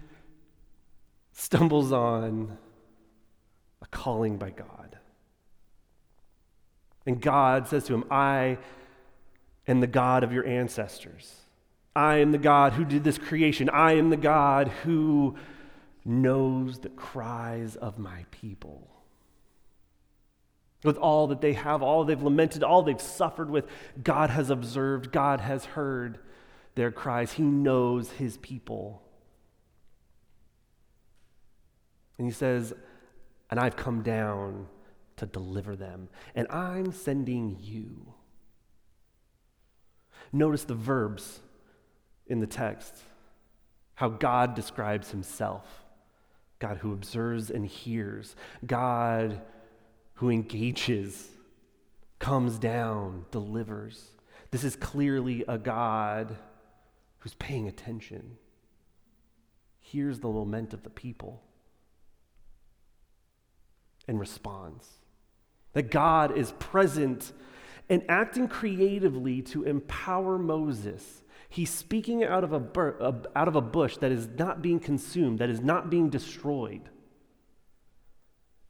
stumbles 1.32 1.92
on 1.92 2.58
a 3.82 3.86
calling 3.86 4.36
by 4.38 4.50
God. 4.50 4.98
And 7.06 7.20
God 7.20 7.66
says 7.68 7.84
to 7.84 7.94
him, 7.94 8.04
I 8.10 8.58
am 9.66 9.80
the 9.80 9.86
God 9.86 10.22
of 10.22 10.32
your 10.32 10.46
ancestors. 10.46 11.34
I 11.94 12.16
am 12.16 12.32
the 12.32 12.38
God 12.38 12.74
who 12.74 12.84
did 12.84 13.04
this 13.04 13.18
creation. 13.18 13.68
I 13.70 13.94
am 13.94 14.10
the 14.10 14.16
God 14.16 14.68
who 14.84 15.36
knows 16.04 16.78
the 16.78 16.88
cries 16.88 17.76
of 17.76 17.98
my 17.98 18.24
people. 18.30 18.88
With 20.82 20.96
all 20.96 21.26
that 21.26 21.40
they 21.40 21.52
have, 21.54 21.82
all 21.82 22.04
they've 22.04 22.22
lamented, 22.22 22.62
all 22.62 22.82
they've 22.82 23.00
suffered 23.00 23.50
with, 23.50 23.66
God 24.02 24.30
has 24.30 24.48
observed, 24.48 25.12
God 25.12 25.40
has 25.40 25.64
heard 25.66 26.18
their 26.74 26.90
cries. 26.90 27.32
He 27.32 27.42
knows 27.42 28.12
his 28.12 28.38
people. 28.38 29.02
And 32.20 32.28
he 32.28 32.34
says, 32.34 32.74
And 33.48 33.58
I've 33.58 33.76
come 33.76 34.02
down 34.02 34.66
to 35.16 35.24
deliver 35.24 35.74
them, 35.74 36.10
and 36.34 36.46
I'm 36.50 36.92
sending 36.92 37.56
you. 37.58 38.12
Notice 40.30 40.64
the 40.64 40.74
verbs 40.74 41.40
in 42.26 42.40
the 42.40 42.46
text, 42.46 42.94
how 43.94 44.10
God 44.10 44.54
describes 44.54 45.12
himself. 45.12 45.64
God 46.58 46.76
who 46.76 46.92
observes 46.92 47.50
and 47.50 47.64
hears, 47.64 48.36
God 48.66 49.40
who 50.16 50.28
engages, 50.28 51.26
comes 52.18 52.58
down, 52.58 53.24
delivers. 53.30 54.10
This 54.50 54.62
is 54.62 54.76
clearly 54.76 55.42
a 55.48 55.56
God 55.56 56.36
who's 57.20 57.32
paying 57.32 57.66
attention, 57.66 58.36
hears 59.78 60.18
the 60.18 60.28
lament 60.28 60.74
of 60.74 60.82
the 60.82 60.90
people 60.90 61.42
and 64.10 64.18
responds. 64.18 64.86
That 65.72 65.90
God 65.90 66.36
is 66.36 66.50
present 66.58 67.32
and 67.88 68.02
acting 68.08 68.48
creatively 68.48 69.40
to 69.42 69.62
empower 69.62 70.36
Moses. 70.36 71.22
He's 71.48 71.70
speaking 71.70 72.24
out 72.24 72.42
of 72.42 72.52
a, 72.52 72.58
bur- 72.58 73.22
out 73.34 73.48
of 73.48 73.54
a 73.54 73.60
bush 73.60 73.96
that 73.98 74.10
is 74.10 74.28
not 74.36 74.62
being 74.62 74.80
consumed, 74.80 75.38
that 75.38 75.48
is 75.48 75.60
not 75.60 75.90
being 75.90 76.10
destroyed, 76.10 76.82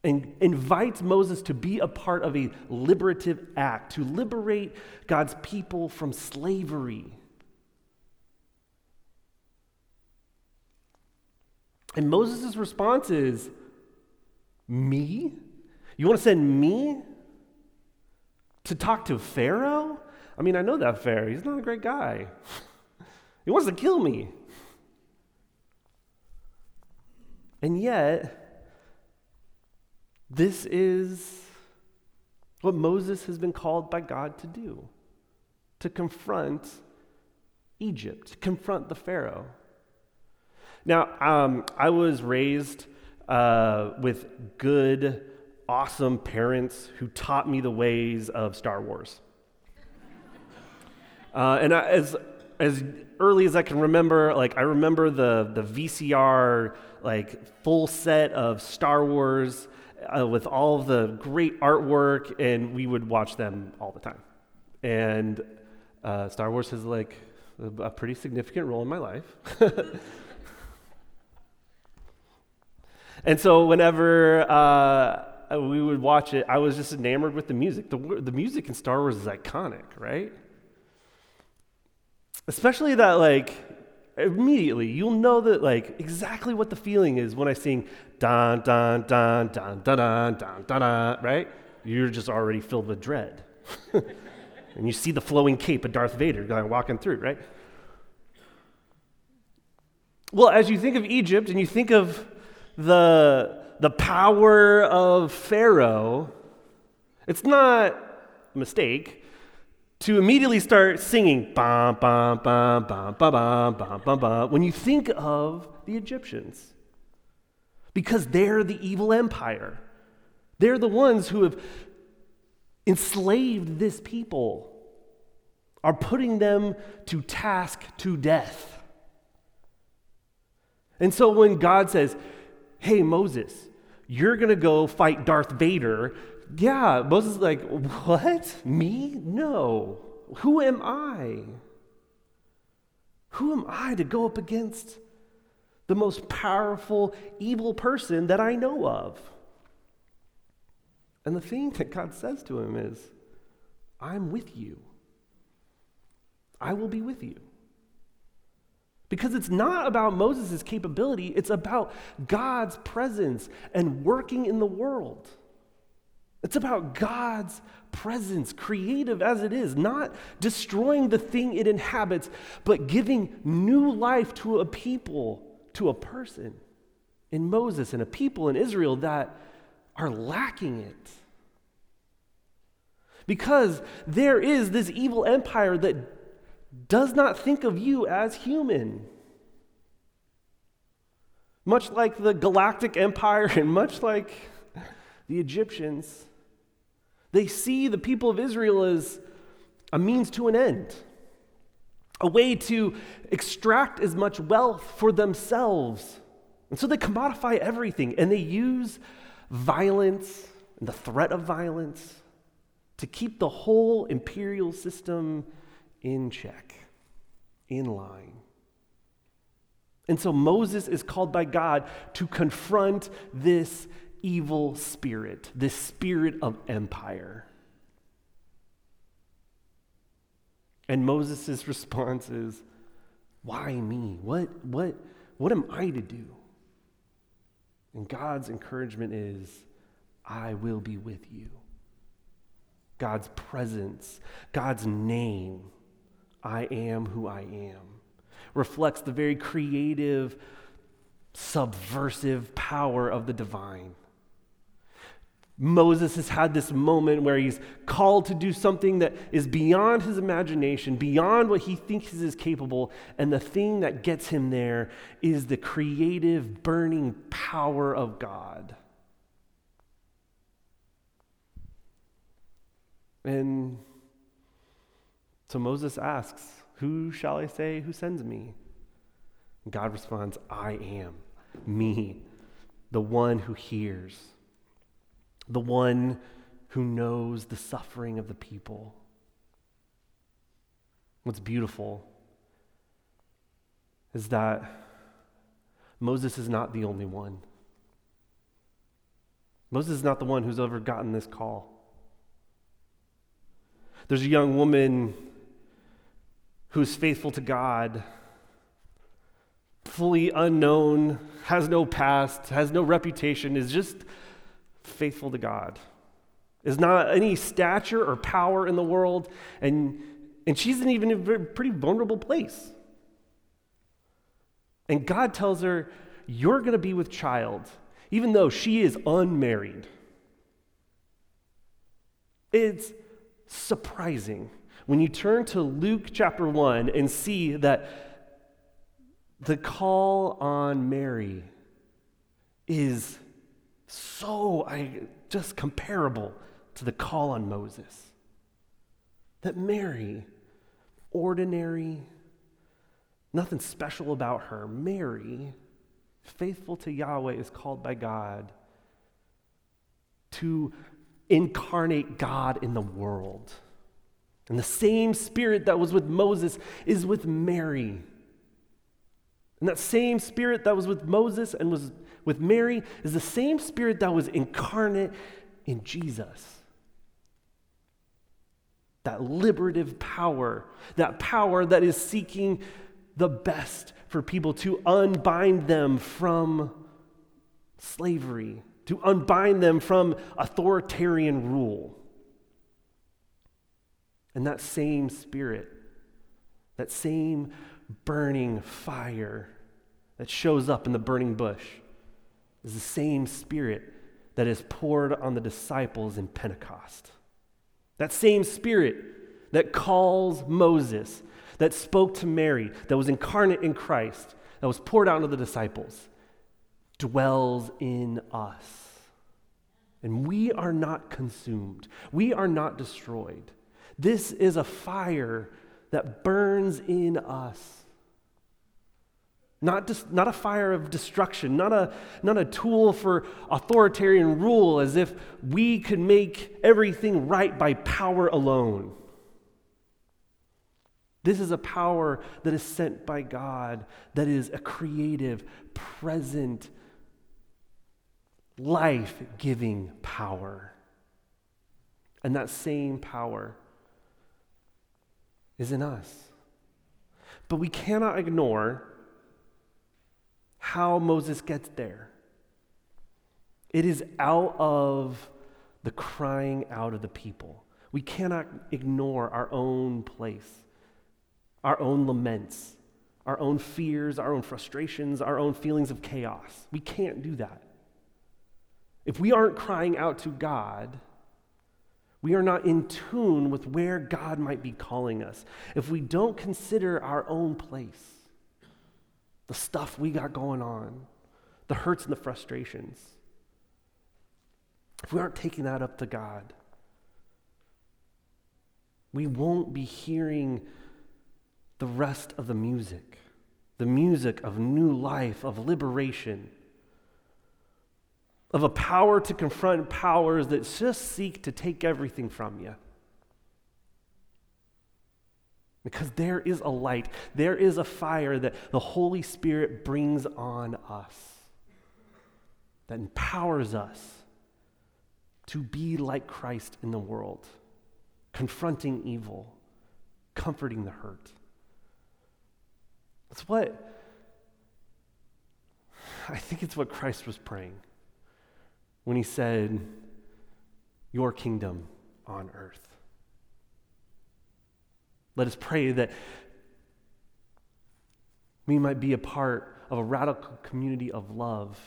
and 0.03 0.35
invites 0.41 1.01
Moses 1.01 1.41
to 1.43 1.55
be 1.55 1.79
a 1.79 1.87
part 1.87 2.23
of 2.23 2.37
a 2.37 2.51
liberative 2.69 3.47
act, 3.57 3.93
to 3.93 4.03
liberate 4.03 4.75
God's 5.07 5.35
people 5.41 5.89
from 5.89 6.13
slavery. 6.13 7.17
And 11.95 12.09
Moses' 12.09 12.55
response 12.55 13.09
is 13.09 13.49
me? 14.67 15.33
You 15.97 16.07
want 16.07 16.17
to 16.17 16.23
send 16.23 16.59
me 16.59 17.01
to 18.63 18.75
talk 18.75 19.05
to 19.05 19.19
Pharaoh? 19.19 19.99
I 20.37 20.41
mean, 20.41 20.55
I 20.55 20.61
know 20.61 20.77
that 20.77 21.03
Pharaoh. 21.03 21.29
He's 21.29 21.45
not 21.45 21.59
a 21.59 21.61
great 21.61 21.81
guy. 21.81 22.27
he 23.45 23.51
wants 23.51 23.67
to 23.67 23.73
kill 23.73 23.99
me. 23.99 24.29
And 27.61 27.79
yet, 27.79 28.73
this 30.29 30.65
is 30.65 31.41
what 32.61 32.73
Moses 32.73 33.25
has 33.25 33.37
been 33.37 33.53
called 33.53 33.91
by 33.91 34.01
God 34.01 34.37
to 34.39 34.47
do 34.47 34.87
to 35.79 35.89
confront 35.89 36.67
Egypt, 37.79 38.31
to 38.31 38.37
confront 38.37 38.87
the 38.87 38.95
Pharaoh. 38.95 39.47
Now, 40.85 41.09
um, 41.19 41.65
I 41.75 41.89
was 41.89 42.21
raised 42.21 42.85
uh, 43.31 43.93
with 44.01 44.57
good, 44.57 45.23
awesome 45.69 46.19
parents 46.19 46.89
who 46.97 47.07
taught 47.07 47.49
me 47.49 47.61
the 47.61 47.71
ways 47.71 48.27
of 48.27 48.55
Star 48.55 48.81
Wars. 48.81 49.19
Uh, 51.33 51.59
and 51.61 51.73
I, 51.73 51.87
as, 51.87 52.13
as 52.59 52.83
early 53.17 53.45
as 53.45 53.55
I 53.55 53.61
can 53.61 53.79
remember, 53.79 54.35
like 54.35 54.57
I 54.57 54.63
remember 54.63 55.09
the, 55.09 55.49
the 55.55 55.63
VCR 55.63 56.75
like 57.03 57.41
full 57.63 57.87
set 57.87 58.33
of 58.33 58.61
Star 58.61 59.05
Wars 59.05 59.69
uh, 60.13 60.27
with 60.27 60.45
all 60.45 60.83
the 60.83 61.07
great 61.21 61.57
artwork, 61.61 62.37
and 62.37 62.73
we 62.73 62.85
would 62.85 63.07
watch 63.07 63.37
them 63.37 63.71
all 63.79 63.93
the 63.93 64.01
time. 64.01 64.19
And 64.83 65.41
uh, 66.03 66.27
Star 66.27 66.51
Wars 66.51 66.69
has 66.71 66.83
like 66.83 67.15
a 67.79 67.89
pretty 67.89 68.15
significant 68.15 68.67
role 68.67 68.81
in 68.81 68.89
my 68.89 68.97
life. 68.97 69.37
And 73.23 73.39
so 73.39 73.65
whenever 73.65 74.49
uh, 74.49 75.59
we 75.59 75.81
would 75.81 76.01
watch 76.01 76.33
it, 76.33 76.45
I 76.49 76.57
was 76.57 76.75
just 76.75 76.93
enamored 76.93 77.33
with 77.33 77.47
the 77.47 77.53
music. 77.53 77.89
The, 77.89 77.97
the 77.97 78.31
music 78.31 78.67
in 78.67 78.73
Star 78.73 78.99
Wars 78.99 79.17
is 79.17 79.25
iconic, 79.25 79.83
right? 79.97 80.31
Especially 82.47 82.95
that, 82.95 83.13
like, 83.13 83.53
immediately 84.17 84.87
you'll 84.87 85.11
know 85.11 85.41
that 85.41 85.63
like 85.63 85.95
exactly 85.99 86.53
what 86.53 86.69
the 86.69 86.75
feeling 86.75 87.17
is 87.17 87.35
when 87.35 87.47
I 87.47 87.53
sing 87.53 87.87
dun 88.19 88.61
dun 88.61 89.03
dun 89.07 89.47
dun 89.47 89.81
dun 89.81 89.97
dun 89.97 90.37
dun 90.37 90.63
dun, 90.67 90.79
dun 90.79 91.23
right? 91.23 91.47
You're 91.83 92.09
just 92.09 92.29
already 92.29 92.59
filled 92.59 92.87
with 92.87 93.01
dread. 93.01 93.43
and 93.93 94.85
you 94.85 94.91
see 94.91 95.11
the 95.11 95.21
flowing 95.21 95.57
cape 95.57 95.85
of 95.85 95.91
Darth 95.91 96.15
Vader 96.15 96.43
going 96.43 96.69
walking 96.69 96.97
through, 96.97 97.17
right? 97.17 97.37
Well, 100.31 100.49
as 100.49 100.69
you 100.69 100.77
think 100.77 100.95
of 100.95 101.05
Egypt 101.05 101.49
and 101.49 101.59
you 101.59 101.67
think 101.67 101.91
of 101.91 102.25
the, 102.77 103.63
the 103.79 103.89
power 103.89 104.83
of 104.83 105.31
Pharaoh, 105.31 106.31
it's 107.27 107.43
not 107.43 107.93
a 108.55 108.57
mistake 108.57 109.23
to 109.99 110.17
immediately 110.17 110.59
start 110.59 110.99
singing 110.99 111.53
bam, 111.53 111.95
bam, 112.01 112.39
bam, 112.43 112.85
bam, 112.85 113.13
bam, 113.13 113.31
bam, 113.31 113.73
bam, 113.75 114.01
bam, 114.03 114.19
bam, 114.19 114.49
when 114.51 114.63
you 114.63 114.71
think 114.71 115.11
of 115.15 115.67
the 115.85 115.95
Egyptians. 115.95 116.73
Because 117.93 118.27
they're 118.27 118.63
the 118.63 118.79
evil 118.85 119.13
empire. 119.13 119.79
They're 120.59 120.77
the 120.77 120.87
ones 120.87 121.29
who 121.29 121.43
have 121.43 121.59
enslaved 122.87 123.79
this 123.79 124.01
people, 124.01 124.71
are 125.83 125.93
putting 125.93 126.39
them 126.39 126.75
to 127.07 127.21
task 127.21 127.83
to 127.97 128.17
death. 128.17 128.79
And 130.99 131.13
so 131.13 131.29
when 131.29 131.57
God 131.57 131.89
says, 131.89 132.15
Hey, 132.81 133.03
Moses, 133.03 133.69
you're 134.07 134.37
going 134.37 134.49
to 134.49 134.55
go 134.55 134.87
fight 134.87 135.23
Darth 135.23 135.51
Vader, 135.51 136.15
yeah, 136.57 137.03
Moses 137.07 137.33
is 137.33 137.37
like, 137.37 137.61
What? 137.61 138.55
Me? 138.65 139.13
No. 139.15 139.99
Who 140.37 140.61
am 140.61 140.81
I? 140.81 141.43
Who 143.35 143.53
am 143.53 143.65
I 143.67 143.93
to 143.93 144.03
go 144.03 144.25
up 144.25 144.39
against 144.39 144.97
the 145.85 145.93
most 145.93 146.27
powerful, 146.27 147.13
evil 147.37 147.75
person 147.75 148.27
that 148.27 148.39
I 148.39 148.55
know 148.55 148.87
of? 148.87 149.21
And 151.23 151.35
the 151.35 151.41
thing 151.41 151.69
that 151.71 151.91
God 151.91 152.15
says 152.15 152.41
to 152.43 152.59
him 152.59 152.75
is, 152.75 152.99
I'm 153.99 154.31
with 154.31 154.57
you. 154.57 154.81
I 156.59 156.73
will 156.73 156.87
be 156.87 157.01
with 157.01 157.21
you. 157.21 157.39
Because 159.11 159.33
it's 159.33 159.49
not 159.49 159.87
about 159.87 160.15
Moses' 160.15 160.63
capability, 160.63 161.27
it's 161.35 161.49
about 161.49 161.91
God's 162.29 162.77
presence 162.77 163.49
and 163.73 164.05
working 164.05 164.45
in 164.45 164.59
the 164.59 164.65
world. 164.65 165.27
It's 166.43 166.55
about 166.55 166.95
God's 166.95 167.61
presence, 167.91 168.53
creative 168.53 169.21
as 169.21 169.43
it 169.43 169.51
is, 169.51 169.75
not 169.75 170.15
destroying 170.39 171.09
the 171.09 171.19
thing 171.19 171.57
it 171.57 171.67
inhabits, 171.67 172.29
but 172.63 172.87
giving 172.87 173.35
new 173.43 173.91
life 173.91 174.33
to 174.35 174.61
a 174.61 174.65
people, 174.65 175.45
to 175.73 175.89
a 175.89 175.93
person 175.93 176.53
in 177.33 177.49
Moses 177.49 177.91
and 177.91 178.01
a 178.01 178.05
people 178.05 178.47
in 178.47 178.55
Israel 178.55 178.95
that 178.95 179.35
are 179.97 180.09
lacking 180.09 180.79
it. 180.79 181.09
Because 183.27 183.81
there 184.07 184.39
is 184.39 184.71
this 184.71 184.89
evil 184.89 185.25
empire 185.25 185.77
that 185.77 186.20
does 186.91 187.13
not 187.13 187.39
think 187.39 187.63
of 187.63 187.77
you 187.77 188.05
as 188.05 188.35
human. 188.35 189.05
Much 191.63 191.89
like 191.89 192.21
the 192.21 192.33
Galactic 192.33 192.97
Empire 192.97 193.49
and 193.55 193.69
much 193.69 194.03
like 194.03 194.29
the 195.29 195.39
Egyptians, 195.39 196.25
they 197.31 197.47
see 197.47 197.87
the 197.87 197.97
people 197.97 198.29
of 198.29 198.37
Israel 198.39 198.83
as 198.83 199.21
a 199.93 199.97
means 199.97 200.29
to 200.31 200.49
an 200.49 200.55
end, 200.57 200.93
a 202.19 202.27
way 202.27 202.55
to 202.55 202.93
extract 203.31 204.01
as 204.01 204.13
much 204.13 204.41
wealth 204.41 204.83
for 204.97 205.13
themselves. 205.13 206.19
And 206.69 206.77
so 206.77 206.87
they 206.87 206.97
commodify 206.97 207.57
everything 207.59 208.19
and 208.19 208.29
they 208.29 208.35
use 208.35 208.99
violence 209.49 210.45
and 210.77 210.89
the 210.89 210.93
threat 210.93 211.31
of 211.31 211.43
violence 211.43 212.15
to 212.97 213.07
keep 213.07 213.39
the 213.39 213.47
whole 213.47 214.03
imperial 214.07 214.73
system 214.73 215.45
in 216.01 216.29
check, 216.29 216.75
in 217.67 217.85
line. 217.85 218.41
And 220.07 220.19
so 220.19 220.33
Moses 220.33 220.87
is 220.87 221.03
called 221.03 221.31
by 221.31 221.45
God 221.45 221.87
to 222.15 222.27
confront 222.27 223.09
this 223.33 223.87
evil 224.21 224.75
spirit, 224.75 225.51
this 225.55 225.75
spirit 225.75 226.35
of 226.41 226.57
empire. 226.67 227.45
And 230.89 231.05
Moses' 231.05 231.67
response 231.67 232.29
is, 232.29 232.61
Why 233.43 233.73
me? 233.73 234.19
What, 234.21 234.65
what, 234.65 234.95
what 235.37 235.51
am 235.51 235.65
I 235.71 235.89
to 235.89 236.01
do? 236.01 236.25
And 237.93 238.07
God's 238.07 238.49
encouragement 238.49 239.13
is, 239.13 239.63
I 240.25 240.53
will 240.53 240.79
be 240.79 240.97
with 240.97 241.31
you. 241.31 241.49
God's 242.97 243.29
presence, 243.29 244.19
God's 244.53 244.85
name, 244.85 245.71
I 246.43 246.63
am 246.71 247.05
who 247.05 247.27
I 247.27 247.41
am, 247.41 247.99
reflects 248.53 249.01
the 249.01 249.11
very 249.11 249.35
creative, 249.35 250.37
subversive 251.33 252.53
power 252.55 253.09
of 253.09 253.25
the 253.25 253.33
divine. 253.33 253.95
Moses 255.63 256.15
has 256.15 256.29
had 256.29 256.55
this 256.55 256.71
moment 256.71 257.21
where 257.21 257.37
he's 257.37 257.59
called 257.85 258.25
to 258.25 258.33
do 258.33 258.51
something 258.51 258.97
that 258.99 259.13
is 259.31 259.45
beyond 259.45 260.01
his 260.01 260.17
imagination, 260.17 260.95
beyond 260.95 261.49
what 261.49 261.61
he 261.61 261.75
thinks 261.75 262.11
is 262.13 262.35
capable, 262.35 262.91
and 263.19 263.31
the 263.31 263.39
thing 263.39 263.81
that 263.81 264.01
gets 264.01 264.29
him 264.29 264.49
there 264.49 264.89
is 265.21 265.45
the 265.45 265.57
creative, 265.57 266.63
burning 266.63 267.13
power 267.29 267.95
of 267.95 268.17
God. 268.17 268.75
And 273.23 273.77
so 275.51 275.59
Moses 275.59 275.97
asks, 275.97 276.63
Who 276.75 277.11
shall 277.11 277.35
I 277.35 277.45
say 277.45 277.81
who 277.81 277.91
sends 277.91 278.23
me? 278.23 278.53
And 279.65 279.73
God 279.73 279.91
responds, 279.91 280.37
I 280.49 280.75
am, 280.75 281.15
me, 281.67 282.21
the 282.89 283.01
one 283.01 283.37
who 283.37 283.51
hears, 283.51 284.17
the 285.49 285.59
one 285.59 286.21
who 286.69 286.85
knows 286.85 287.43
the 287.43 287.57
suffering 287.57 288.17
of 288.17 288.29
the 288.29 288.33
people. 288.33 288.95
What's 291.23 291.41
beautiful 291.41 292.07
is 294.13 294.29
that 294.29 294.63
Moses 295.99 296.37
is 296.37 296.47
not 296.47 296.71
the 296.71 296.85
only 296.85 297.05
one. 297.05 297.39
Moses 299.69 299.95
is 299.95 300.03
not 300.03 300.19
the 300.19 300.25
one 300.25 300.43
who's 300.43 300.61
ever 300.61 300.79
gotten 300.79 301.11
this 301.11 301.27
call. 301.27 301.67
There's 304.07 304.23
a 304.23 304.29
young 304.29 304.55
woman 304.55 305.13
who's 306.71 306.95
faithful 306.95 307.31
to 307.31 307.41
God, 307.41 308.03
fully 309.85 310.31
unknown, 310.31 311.19
has 311.43 311.67
no 311.67 311.85
past, 311.85 312.49
has 312.49 312.71
no 312.71 312.81
reputation, 312.81 313.57
is 313.57 313.71
just 313.71 313.97
faithful 314.83 315.31
to 315.31 315.37
God, 315.37 315.79
is 316.63 316.79
not 316.79 317.13
any 317.13 317.35
stature 317.35 318.03
or 318.03 318.15
power 318.15 318.67
in 318.67 318.75
the 318.75 318.83
world, 318.83 319.29
and, 319.59 320.01
and 320.47 320.57
she's 320.57 320.81
in 320.81 320.89
even 320.89 321.11
a 321.11 321.39
pretty 321.39 321.71
vulnerable 321.71 322.17
place. 322.17 322.71
And 324.87 325.05
God 325.05 325.33
tells 325.33 325.61
her, 325.61 325.89
You're 326.25 326.59
going 326.59 326.73
to 326.73 326.77
be 326.77 326.93
with 326.93 327.09
child, 327.09 327.69
even 328.11 328.33
though 328.33 328.49
she 328.49 328.81
is 328.81 328.97
unmarried. 329.05 329.87
It's 332.51 332.91
surprising 333.47 334.49
when 334.85 334.99
you 334.99 335.07
turn 335.07 335.45
to 335.45 335.61
Luke 335.61 336.07
chapter 336.11 336.47
1 336.47 336.89
and 336.89 337.09
see 337.09 337.55
that 337.55 337.89
the 339.39 339.57
call 339.57 340.37
on 340.39 340.89
Mary 340.89 341.43
is 342.67 343.17
so 343.87 344.65
I, 344.67 345.01
just 345.29 345.55
comparable 345.55 346.33
to 346.75 346.85
the 346.85 346.91
call 346.91 347.31
on 347.31 347.49
Moses. 347.49 348.11
That 349.41 349.57
Mary, 349.57 350.25
ordinary, 351.11 352.03
nothing 353.33 353.59
special 353.59 354.13
about 354.13 354.43
her, 354.43 354.67
Mary, 354.67 355.53
faithful 356.21 356.77
to 356.77 356.91
Yahweh, 356.91 357.33
is 357.33 357.49
called 357.49 357.83
by 357.83 357.95
God 357.95 358.51
to 360.31 360.71
incarnate 361.29 362.17
God 362.17 362.63
in 362.63 362.73
the 362.73 362.81
world. 362.81 363.51
And 364.51 364.59
the 364.59 364.63
same 364.63 365.13
spirit 365.13 365.67
that 365.67 365.79
was 365.79 365.93
with 365.93 366.07
Moses 366.07 366.59
is 366.85 367.05
with 367.05 367.25
Mary. 367.25 368.01
And 369.61 369.69
that 369.69 369.79
same 369.79 370.19
spirit 370.19 370.65
that 370.65 370.75
was 370.75 370.87
with 370.87 371.05
Moses 371.05 371.53
and 371.53 371.71
was 371.71 371.93
with 372.25 372.41
Mary 372.41 372.83
is 373.05 373.13
the 373.13 373.21
same 373.21 373.59
spirit 373.59 374.01
that 374.01 374.13
was 374.13 374.27
incarnate 374.27 375.13
in 375.65 375.85
Jesus. 375.85 376.57
That 379.05 379.23
liberative 379.23 379.97
power, 379.99 380.65
that 380.97 381.17
power 381.17 381.65
that 381.65 381.81
is 381.81 381.95
seeking 381.95 382.59
the 383.15 383.29
best 383.29 383.93
for 384.09 384.21
people 384.21 384.53
to 384.55 384.81
unbind 384.85 385.65
them 385.67 385.97
from 385.97 386.71
slavery, 387.77 388.63
to 388.87 388.99
unbind 389.05 389.63
them 389.63 389.79
from 389.79 390.17
authoritarian 390.37 391.53
rule. 391.53 391.97
And 394.33 394.47
that 394.47 394.61
same 394.61 395.09
spirit, 395.09 395.67
that 396.77 396.91
same 396.91 397.51
burning 398.05 398.61
fire 398.61 399.49
that 400.17 400.29
shows 400.29 400.69
up 400.69 400.87
in 400.87 400.93
the 400.93 400.99
burning 400.99 401.35
bush, 401.35 401.65
is 402.63 402.73
the 402.73 402.79
same 402.79 403.25
spirit 403.27 403.81
that 404.35 404.47
is 404.47 404.63
poured 404.69 405.13
on 405.13 405.33
the 405.33 405.41
disciples 405.41 406.17
in 406.17 406.27
Pentecost. 406.27 407.11
That 407.97 408.11
same 408.11 408.43
spirit 408.43 408.95
that 409.51 409.73
calls 409.73 410.43
Moses, 410.47 411.21
that 411.57 411.73
spoke 411.73 412.13
to 412.15 412.25
Mary, 412.25 412.71
that 412.87 412.97
was 412.97 413.09
incarnate 413.09 413.61
in 413.61 413.73
Christ, 413.73 414.35
that 414.61 414.67
was 414.67 414.79
poured 414.79 415.09
out 415.09 415.23
on 415.23 415.29
the 415.29 415.37
disciples, 415.37 416.07
dwells 416.97 417.71
in 417.79 418.21
us. 418.31 418.87
And 420.03 420.25
we 420.25 420.51
are 420.51 420.73
not 420.73 421.09
consumed, 421.09 421.87
we 422.11 422.33
are 422.33 422.47
not 422.47 422.77
destroyed. 422.77 423.51
This 424.01 424.31
is 424.31 424.57
a 424.57 424.63
fire 424.63 425.47
that 425.91 426.23
burns 426.23 426.79
in 426.79 427.17
us. 427.17 427.83
Not, 429.61 429.85
just, 429.85 430.11
not 430.11 430.27
a 430.27 430.33
fire 430.33 430.73
of 430.73 430.89
destruction, 430.89 431.55
not 431.55 431.71
a, 431.71 431.93
not 432.23 432.35
a 432.35 432.45
tool 432.45 432.93
for 432.93 433.27
authoritarian 433.51 434.39
rule 434.39 434.79
as 434.79 434.95
if 434.95 435.13
we 435.47 435.79
could 435.79 435.99
make 435.99 436.57
everything 436.63 437.27
right 437.27 437.55
by 437.55 437.75
power 437.75 438.25
alone. 438.25 438.91
This 441.21 441.39
is 441.39 441.51
a 441.51 441.57
power 441.59 442.23
that 442.41 442.55
is 442.55 442.63
sent 442.63 443.05
by 443.05 443.21
God, 443.21 443.85
that 444.15 444.27
is 444.27 444.49
a 444.51 444.57
creative, 444.57 445.43
present, 445.75 446.71
life 448.57 449.21
giving 449.37 449.91
power. 450.01 450.73
And 452.23 452.35
that 452.35 452.49
same 452.49 452.97
power 452.97 453.55
is 455.61 455.71
in 455.71 455.83
us. 455.83 456.11
But 457.47 457.57
we 457.57 457.69
cannot 457.69 458.17
ignore 458.17 458.83
how 460.57 460.97
Moses 460.97 461.39
gets 461.41 461.69
there. 461.75 462.09
It 463.69 463.85
is 463.85 464.03
out 464.17 464.55
of 464.57 465.29
the 465.83 465.91
crying 465.91 466.65
out 466.71 466.95
of 466.95 467.03
the 467.03 467.07
people. 467.07 467.63
We 467.91 468.01
cannot 468.01 468.47
ignore 468.71 469.29
our 469.29 469.51
own 469.51 470.01
place, 470.01 470.63
our 471.63 471.79
own 471.79 472.07
laments, 472.07 472.75
our 473.27 473.39
own 473.39 473.59
fears, 473.59 474.17
our 474.17 474.33
own 474.33 474.41
frustrations, 474.41 475.21
our 475.21 475.37
own 475.37 475.53
feelings 475.53 475.91
of 475.91 476.01
chaos. 476.01 476.67
We 476.71 476.79
can't 476.79 477.21
do 477.21 477.35
that. 477.35 477.61
If 479.05 479.19
we 479.19 479.31
aren't 479.31 479.55
crying 479.55 479.95
out 479.95 480.19
to 480.19 480.29
God, 480.29 480.99
we 482.21 482.35
are 482.35 482.43
not 482.43 482.65
in 482.65 482.87
tune 482.87 483.49
with 483.49 483.67
where 483.67 483.97
God 483.97 484.37
might 484.37 484.61
be 484.61 484.71
calling 484.71 485.23
us. 485.23 485.43
If 485.75 485.89
we 485.89 486.01
don't 486.01 486.37
consider 486.37 487.01
our 487.01 487.27
own 487.27 487.55
place, 487.55 488.13
the 489.47 489.53
stuff 489.53 489.97
we 489.97 490.11
got 490.11 490.31
going 490.31 490.61
on, 490.61 491.07
the 491.67 491.73
hurts 491.73 492.03
and 492.03 492.11
the 492.11 492.17
frustrations, 492.17 492.99
if 495.03 495.11
we 495.11 495.19
aren't 495.19 495.35
taking 495.35 495.63
that 495.63 495.81
up 495.81 495.97
to 495.97 496.05
God, 496.05 496.53
we 499.13 499.25
won't 499.25 499.73
be 499.73 499.83
hearing 499.83 500.61
the 501.79 501.87
rest 501.87 502.35
of 502.37 502.45
the 502.45 502.53
music, 502.53 503.17
the 503.79 503.85
music 503.87 504.41
of 504.43 504.59
new 504.59 504.93
life, 504.93 505.43
of 505.43 505.57
liberation 505.57 506.51
of 508.53 508.63
a 508.63 508.69
power 508.69 509.19
to 509.21 509.33
confront 509.33 509.89
powers 509.89 510.47
that 510.47 510.63
just 510.63 511.13
seek 511.13 511.43
to 511.43 511.51
take 511.51 511.83
everything 511.83 512.29
from 512.29 512.59
you. 512.59 512.75
Because 515.83 516.11
there 516.11 516.39
is 516.39 516.59
a 516.59 516.69
light, 516.69 517.07
there 517.33 517.55
is 517.55 517.77
a 517.77 517.83
fire 517.83 518.37
that 518.37 518.53
the 518.71 518.79
Holy 518.79 519.21
Spirit 519.21 519.83
brings 519.83 520.25
on 520.25 520.75
us 520.89 521.15
that 522.87 522.99
empowers 522.99 523.73
us 523.73 523.99
to 525.47 525.59
be 525.59 525.97
like 525.97 526.27
Christ 526.27 526.77
in 526.83 526.91
the 526.91 526.99
world, 526.99 527.47
confronting 528.31 529.01
evil, 529.05 529.55
comforting 530.35 530.83
the 530.83 530.91
hurt. 530.91 531.31
That's 533.29 533.47
what 533.47 533.87
I 536.29 536.37
think 536.37 536.63
it's 536.63 536.77
what 536.77 536.89
Christ 536.89 537.25
was 537.25 537.37
praying 537.37 537.73
when 539.03 539.17
he 539.17 539.23
said, 539.23 539.79
Your 541.11 541.31
kingdom 541.31 541.87
on 542.27 542.49
earth. 542.53 542.87
Let 545.35 545.47
us 545.47 545.57
pray 545.59 545.91
that 545.91 546.11
we 548.65 548.77
might 548.79 548.99
be 548.99 549.13
a 549.13 549.17
part 549.17 549.85
of 549.89 549.97
a 549.97 550.03
radical 550.03 550.57
community 550.63 551.11
of 551.11 551.31
love 551.31 551.79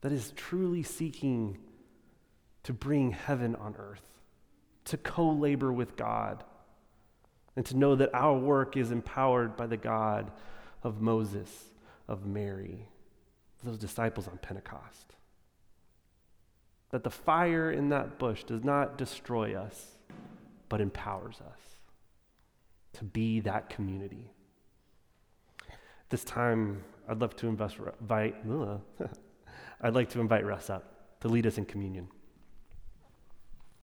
that 0.00 0.12
is 0.12 0.32
truly 0.36 0.82
seeking 0.82 1.58
to 2.62 2.72
bring 2.72 3.12
heaven 3.12 3.56
on 3.56 3.74
earth, 3.78 4.02
to 4.86 4.96
co 4.96 5.30
labor 5.30 5.72
with 5.72 5.96
God, 5.96 6.44
and 7.56 7.64
to 7.66 7.76
know 7.76 7.96
that 7.96 8.14
our 8.14 8.38
work 8.38 8.76
is 8.76 8.90
empowered 8.90 9.56
by 9.56 9.66
the 9.66 9.76
God 9.76 10.30
of 10.82 11.00
Moses, 11.00 11.50
of 12.08 12.26
Mary, 12.26 12.86
those 13.64 13.78
disciples 13.78 14.28
on 14.28 14.38
Pentecost. 14.38 15.14
That 16.90 17.04
the 17.04 17.10
fire 17.10 17.70
in 17.70 17.88
that 17.90 18.18
bush 18.18 18.44
does 18.44 18.64
not 18.64 18.98
destroy 18.98 19.54
us, 19.54 19.96
but 20.68 20.80
empowers 20.80 21.40
us 21.40 21.60
to 22.94 23.04
be 23.04 23.40
that 23.40 23.70
community. 23.70 24.30
This 26.08 26.24
time, 26.24 26.82
I'd 27.08 27.20
love 27.20 27.36
to 27.36 27.46
invite, 27.46 27.78
I'd 29.80 29.94
like 29.94 30.10
to 30.10 30.20
invite 30.20 30.44
Russ 30.44 30.70
up 30.70 31.20
to 31.20 31.28
lead 31.28 31.46
us 31.46 31.58
in 31.58 31.64
communion. 31.64 32.08